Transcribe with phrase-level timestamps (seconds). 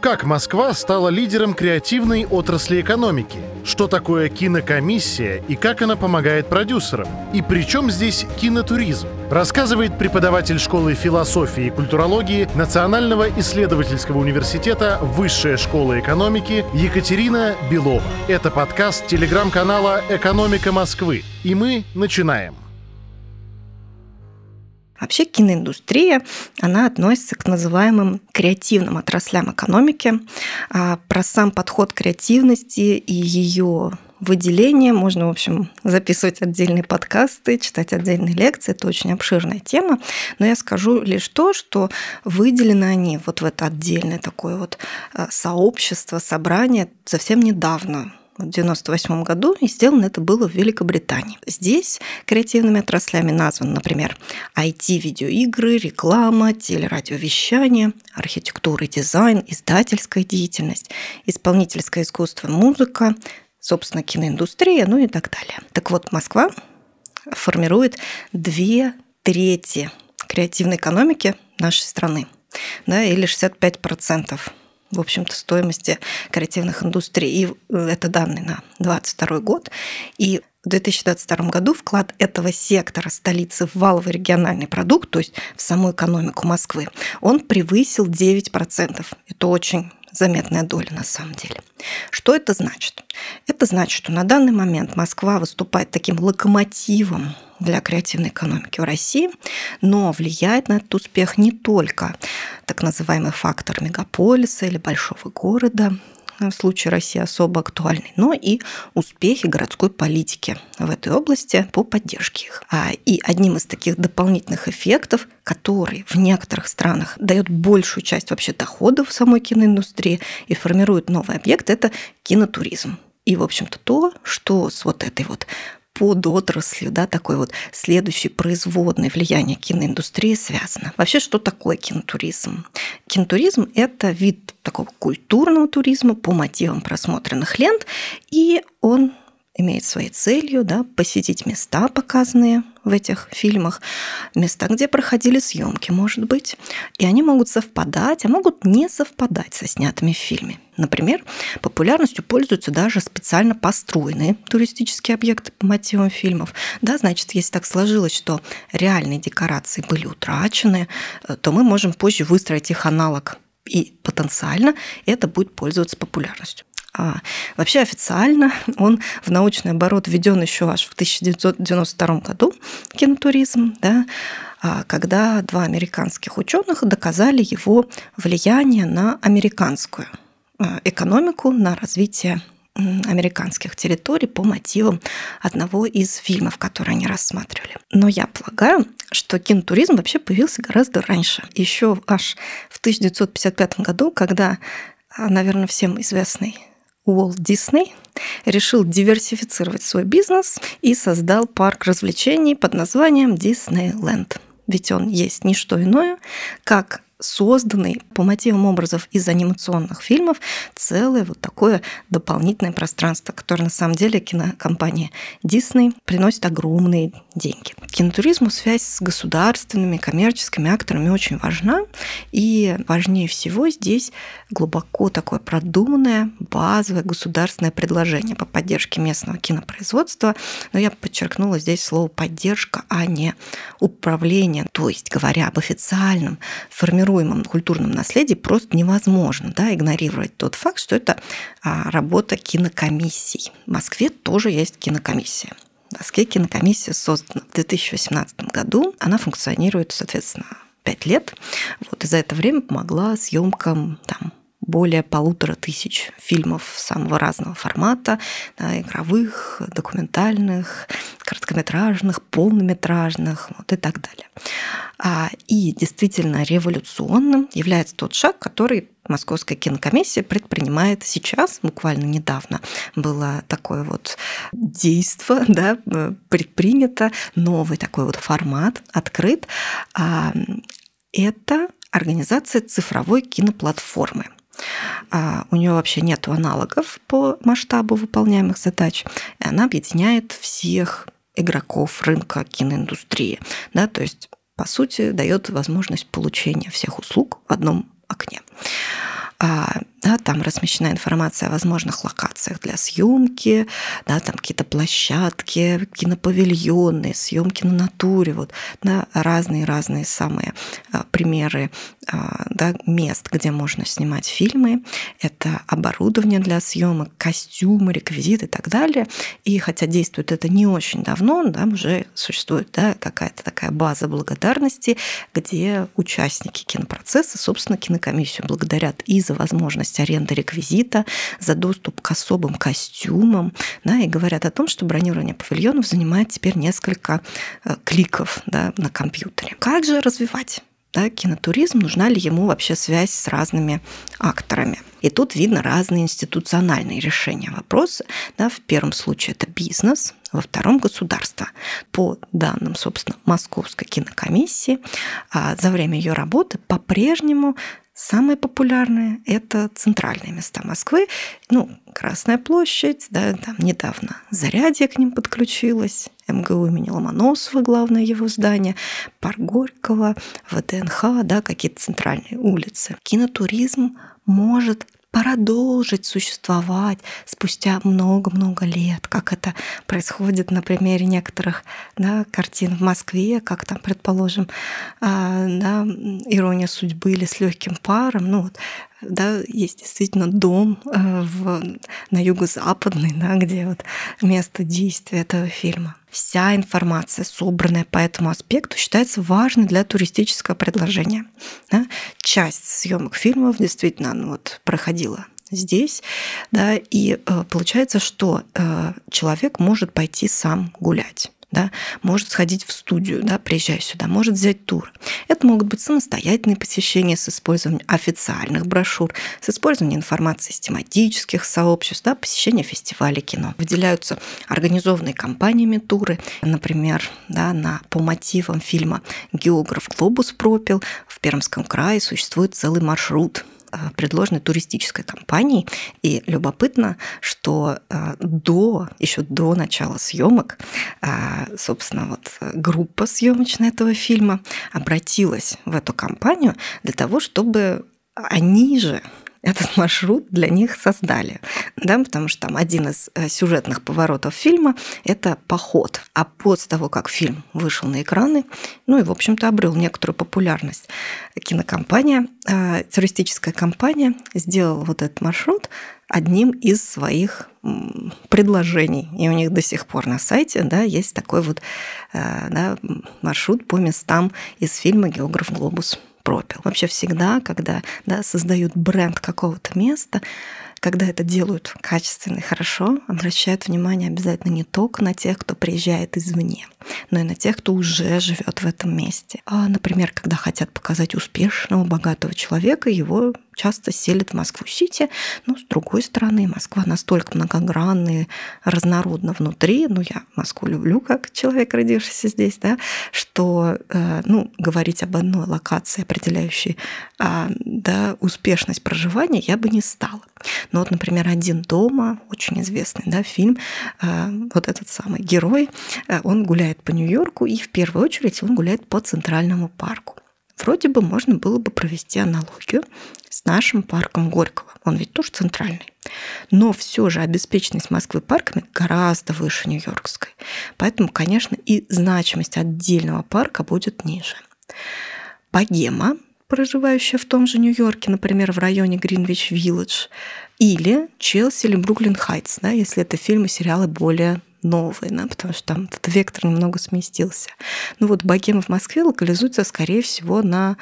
[0.00, 3.40] Как Москва стала лидером креативной отрасли экономики?
[3.64, 7.08] Что такое кинокомиссия и как она помогает продюсерам?
[7.34, 9.08] И при чем здесь кинотуризм?
[9.28, 18.02] Рассказывает преподаватель школы философии и культурологии Национального исследовательского университета Высшая школа экономики Екатерина Белова.
[18.28, 21.24] Это подкаст телеграм-канала «Экономика Москвы».
[21.42, 22.54] И мы начинаем.
[25.00, 26.22] Вообще киноиндустрия,
[26.60, 30.20] она относится к называемым креативным отраслям экономики.
[30.70, 34.92] А про сам подход креативности и ее выделение.
[34.92, 38.72] Можно, в общем, записывать отдельные подкасты, читать отдельные лекции.
[38.72, 39.98] Это очень обширная тема.
[40.38, 41.90] Но я скажу лишь то, что
[42.24, 44.78] выделены они вот в это отдельное такое вот
[45.12, 51.38] а, сообщество, собрание совсем недавно в 1998 году, и сделано это было в Великобритании.
[51.46, 54.16] Здесь креативными отраслями названы, например,
[54.56, 60.90] IT-видеоигры, реклама, телерадиовещание, архитектура и дизайн, издательская деятельность,
[61.26, 63.14] исполнительское искусство, музыка,
[63.60, 65.58] собственно, киноиндустрия, ну и так далее.
[65.72, 66.50] Так вот, Москва
[67.32, 67.98] формирует
[68.32, 69.90] две трети
[70.28, 72.26] креативной экономики нашей страны,
[72.86, 74.52] да, или 65 процентов
[74.90, 75.98] в общем-то, стоимости
[76.30, 77.30] креативных индустрий.
[77.30, 79.70] И это данные на 2022 год.
[80.18, 85.62] И в 2022 году вклад этого сектора столицы в валовый региональный продукт, то есть в
[85.62, 86.88] саму экономику Москвы,
[87.20, 89.06] он превысил 9%.
[89.26, 91.62] Это очень заметная доля на самом деле.
[92.10, 93.04] Что это значит?
[93.46, 99.30] Это значит, что на данный момент Москва выступает таким локомотивом для креативной экономики в России,
[99.80, 102.16] но влияет на этот успех не только
[102.66, 105.92] так называемый фактор мегаполиса или большого города,
[106.40, 108.60] в случае России особо актуальный, но и
[108.94, 112.62] успехи городской политики в этой области по поддержке их.
[112.70, 118.52] А, и одним из таких дополнительных эффектов, который в некоторых странах дает большую часть вообще
[118.52, 121.90] доходов самой киноиндустрии и формирует новый объект, это
[122.22, 122.98] кинотуризм.
[123.24, 125.46] И, в общем-то, то, что с вот этой вот
[125.98, 130.92] под отраслью, да, такой вот следующий производный влияние киноиндустрии связано.
[130.96, 132.64] Вообще, что такое кинотуризм?
[133.08, 137.84] Кинотуризм– это вид такого культурного туризма по мотивам просмотренных лент,
[138.30, 139.12] и он
[139.56, 143.80] имеет своей целью да, посетить места, показанные в этих фильмах,
[144.34, 146.56] места, где проходили съемки, может быть.
[146.98, 150.58] И они могут совпадать, а могут не совпадать со снятыми в фильме.
[150.76, 151.24] Например,
[151.60, 156.54] популярностью пользуются даже специально построенные туристические объекты по мотивам фильмов.
[156.82, 158.40] Да, значит, если так сложилось, что
[158.72, 160.88] реальные декорации были утрачены,
[161.26, 163.38] э, то мы можем позже выстроить их аналог
[163.68, 164.74] и потенциально
[165.06, 166.66] это будет пользоваться популярностью.
[166.98, 167.20] А
[167.56, 172.52] вообще официально он в научный оборот введен еще аж в 1992 году,
[172.90, 174.04] кинотуризм, да,
[174.60, 177.86] а когда два американских ученых доказали его
[178.16, 180.08] влияние на американскую
[180.58, 182.42] а, экономику, на развитие
[182.74, 185.00] американских территорий по мотивам
[185.40, 187.76] одного из фильмов, которые они рассматривали.
[187.90, 191.42] Но я полагаю, что кинотуризм вообще появился гораздо раньше.
[191.54, 192.36] Еще аж
[192.70, 194.58] в 1955 году, когда,
[195.16, 196.56] а, наверное, всем известный
[197.08, 197.94] Уолт Дисней
[198.44, 204.38] решил диверсифицировать свой бизнес и создал парк развлечений под названием Диснейленд.
[204.66, 206.18] Ведь он есть не что иное,
[206.64, 210.40] как созданный по мотивам образов из анимационных фильмов
[210.74, 215.10] целое вот такое дополнительное пространство, которое на самом деле кинокомпания
[215.44, 217.74] Disney приносит огромные деньги.
[217.90, 221.80] Кинотуризму связь с государственными, коммерческими акторами очень важна,
[222.30, 224.12] и важнее всего здесь
[224.50, 230.36] глубоко такое продуманное, базовое государственное предложение по поддержке местного кинопроизводства,
[230.72, 233.34] но я подчеркнула здесь слово «поддержка», а не
[233.80, 236.38] «управление», то есть, говоря об официальном
[236.70, 241.18] формировании формируемом культурном наследии просто невозможно да, игнорировать тот факт, что это
[241.62, 243.50] а, работа кинокомиссий.
[243.66, 245.52] В Москве тоже есть кинокомиссия.
[245.90, 248.94] В Москве кинокомиссия создана в 2018 году.
[248.98, 250.46] Она функционирует, соответственно,
[250.82, 251.34] пять лет.
[251.90, 254.32] Вот, и за это время помогла съемкам там,
[254.68, 258.20] более полутора тысяч фильмов самого разного формата,
[258.58, 260.86] да, игровых, документальных,
[261.20, 264.28] короткометражных, полнометражных вот и так далее.
[264.98, 272.60] А, и действительно революционным является тот шаг, который Московская кинокомиссия предпринимает сейчас, буквально недавно
[272.94, 274.18] было такое вот
[274.52, 275.78] действо, да,
[276.28, 279.48] предпринято, новый такой вот формат открыт.
[279.94, 280.34] А,
[281.10, 284.26] это организация цифровой киноплатформы–
[285.50, 289.04] у нее вообще нет аналогов по масштабу выполняемых задач,
[289.40, 293.38] и она объединяет всех игроков рынка киноиндустрии.
[293.74, 298.40] Да, то есть, по сути, дает возможность получения всех услуг в одном окне.
[300.08, 303.66] Да, там размещена информация о возможных локациях для съемки,
[304.06, 308.52] да, там какие-то площадки, кинопавильоны, съемки на натуре, вот,
[308.82, 310.54] да, разные-разные самые
[310.92, 311.70] а, примеры
[312.10, 314.82] а, да, мест, где можно снимать фильмы.
[315.20, 319.06] Это оборудование для съемок, костюмы, реквизиты и так далее.
[319.44, 324.96] И хотя действует это не очень давно, да, уже существует да, какая-то такая база благодарности,
[325.34, 331.04] где участники кинопроцесса, собственно, кинокомиссию благодарят и за возможность аренды реквизита,
[331.40, 333.52] за доступ к особым костюмам,
[333.84, 337.20] да, и говорят о том, что бронирование павильонов занимает теперь несколько
[337.64, 339.56] э, кликов да, на компьютере.
[339.58, 340.62] Как же развивать
[340.92, 343.80] да, кинотуризм, нужна ли ему вообще связь с разными
[344.18, 344.80] акторами.
[345.00, 348.04] И тут видно разные институциональные решения вопроса.
[348.36, 351.48] Да, в первом случае это бизнес, во втором– государство.
[351.92, 354.78] По данным, собственно, Московской кинокомиссии,
[355.30, 357.56] а, за время ее работы по-прежнему
[358.00, 361.08] Самые популярные– это центральные места Москвы.
[361.50, 368.28] Ну, Красная площадь, да, там недавно Зарядье к ним подключилось, МГУ имени Ломоносова, главное его
[368.28, 368.76] здание,
[369.18, 370.14] Парк Горького,
[370.48, 372.94] ВДНХ, да, какие-то центральные улицы.
[373.02, 379.54] Кинотуризм может продолжить существовать спустя много-много лет, как это
[379.86, 381.64] происходит на примере некоторых
[381.96, 384.48] да, картин в Москве, как там, предположим,
[385.00, 385.84] а, да,
[386.26, 388.30] «Ирония судьбы» или «С легким паром».
[388.30, 388.58] Ну, вот,
[389.00, 391.62] да, есть действительно дом э, в,
[392.10, 393.84] на юго-западный, да, где вот
[394.20, 395.96] место действия этого фильма.
[396.10, 401.24] Вся информация, собранная по этому аспекту, считается важной для туристического предложения.
[401.70, 401.86] Да?
[402.22, 406.02] Часть съемок фильмов действительно ну, вот, проходила здесь,
[406.52, 411.70] да, и э, получается, что э, человек может пойти сам гулять да,
[412.02, 414.92] может сходить в студию, да, приезжая сюда, может взять тур.
[415.28, 422.04] Это могут быть самостоятельные посещения с использованием официальных брошюр, с использованием информации из тематических сообществ,
[422.04, 423.54] да, посещение фестивалей кино.
[423.56, 429.02] Выделяются организованные компаниями туры, например, да, на, по мотивам фильма
[429.32, 433.44] «Географ Глобус пропил» в Пермском крае существует целый маршрут
[433.96, 435.66] предложены туристической компанией.
[436.02, 440.58] И любопытно, что э, до, еще до начала съемок,
[441.02, 444.40] э, собственно, вот группа съемочная этого фильма
[444.72, 449.02] обратилась в эту компанию для того, чтобы они же
[449.48, 451.40] этот маршрут для них создали.
[451.76, 454.74] Да, потому что там один из э, сюжетных поворотов фильма–
[455.04, 456.00] это поход.
[456.14, 458.44] А после того, как фильм вышел на экраны,
[458.86, 460.88] ну и, в общем-то, обрел некоторую популярность,
[461.40, 465.68] кинокомпания, э, туристическая компания сделала вот этот маршрут
[466.08, 467.50] одним из своих
[468.28, 469.08] предложений.
[469.18, 471.60] И у них до сих пор на сайте да, есть такой вот
[472.12, 472.78] э, да,
[473.22, 475.98] маршрут по местам из фильма «Географ Глобус»
[476.28, 476.60] пропил.
[476.62, 480.20] Вообще всегда, когда да, создают бренд какого-то места,
[480.78, 486.18] когда это делают качественно и хорошо, обращают внимание обязательно не только на тех, кто приезжает
[486.18, 486.66] извне,
[487.10, 489.40] но и на тех, кто уже живет в этом месте.
[489.46, 495.10] А, например, когда хотят показать успешного, богатого человека, его часто селят в Москву-Сити,
[495.46, 498.28] но с другой стороны, Москва настолько многогранная,
[498.64, 502.78] разнородна внутри, ну я Москву люблю как человек, родившийся здесь, да,
[503.10, 506.76] что э, ну, говорить об одной локации, определяющей
[507.18, 510.22] а, да, успешность проживания, я бы не стала.
[510.70, 513.58] Но вот, например, «Один дома», очень известный да, фильм,
[514.00, 515.68] э, вот этот самый герой,
[516.06, 520.16] э, он гуляет по Нью-Йорку, и в первую очередь он гуляет по Центральному парку.
[520.68, 522.84] Вроде бы можно было бы провести аналогию
[523.30, 524.68] с нашим парком Горького.
[524.84, 525.94] Он ведь тоже центральный.
[526.50, 530.28] Но все же обеспеченность Москвы парками гораздо выше Нью-Йоркской.
[530.76, 534.36] Поэтому, конечно, и значимость отдельного парка будет ниже.
[535.52, 540.08] Богема, проживающая в том же Нью-Йорке, например, в районе Гринвич-Виллидж,
[540.58, 545.74] или Челси или Бруклин Хайтс, да, если это фильмы, сериалы более новые, да, потому что
[545.74, 547.50] там этот вектор немного сместился.
[547.98, 550.76] Ну вот богема в Москве локализуется, скорее всего, на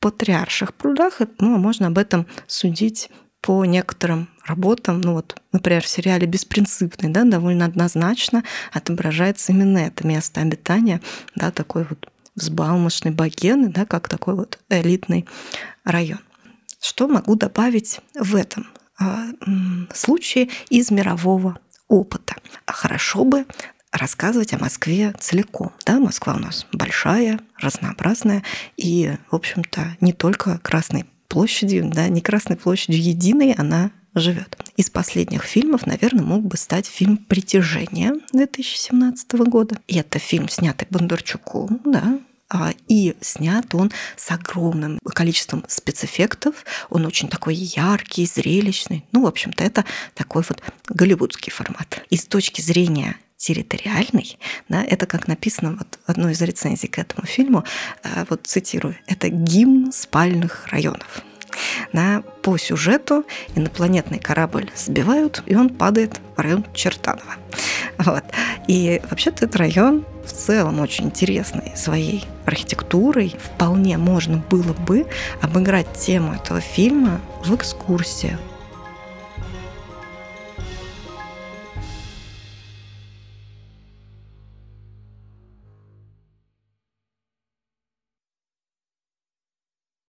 [0.00, 1.20] патриарших прудах.
[1.38, 3.10] Ну, можно об этом судить
[3.40, 10.06] по некоторым работам, ну вот, например, в сериале «Беспринципный», да, довольно однозначно отображается именно это
[10.06, 11.00] место обитания,
[11.34, 15.26] да, такой вот взбалмошной богены, да, как такой вот элитный
[15.84, 16.20] район.
[16.82, 18.66] Что могу добавить в этом
[18.98, 19.28] а,
[19.94, 21.58] случае из мирового
[21.90, 22.36] опыта.
[22.64, 23.44] А хорошо бы
[23.92, 25.72] рассказывать о Москве целиком.
[25.84, 28.42] Да, Москва у нас большая, разнообразная,
[28.76, 34.56] и, в общем-то, не только Красной площадью, да, не Красной площадью единой она живет.
[34.76, 39.78] Из последних фильмов, наверное, мог бы стать фильм «Притяжение» 2017 года.
[39.86, 42.18] И это фильм, снятый Бондарчуком, да,
[42.88, 46.64] и снят он с огромным количеством спецэффектов.
[46.88, 49.04] Он очень такой яркий, зрелищный.
[49.12, 52.02] Ну, в общем-то, это такой вот голливудский формат.
[52.10, 54.38] И с точки зрения территориальный,
[54.68, 57.64] да, это как написано вот в одной из рецензий к этому фильму,
[58.02, 61.22] а, вот цитирую, это гимн спальных районов.
[61.92, 67.34] Да, по сюжету инопланетный корабль сбивают, и он падает в район Чертанова.
[67.98, 68.24] Вот.
[68.66, 73.34] И вообще-то этот район в целом очень интересный своей архитектурой.
[73.38, 75.06] Вполне можно было бы
[75.42, 78.38] обыграть тему этого фильма в экскурсии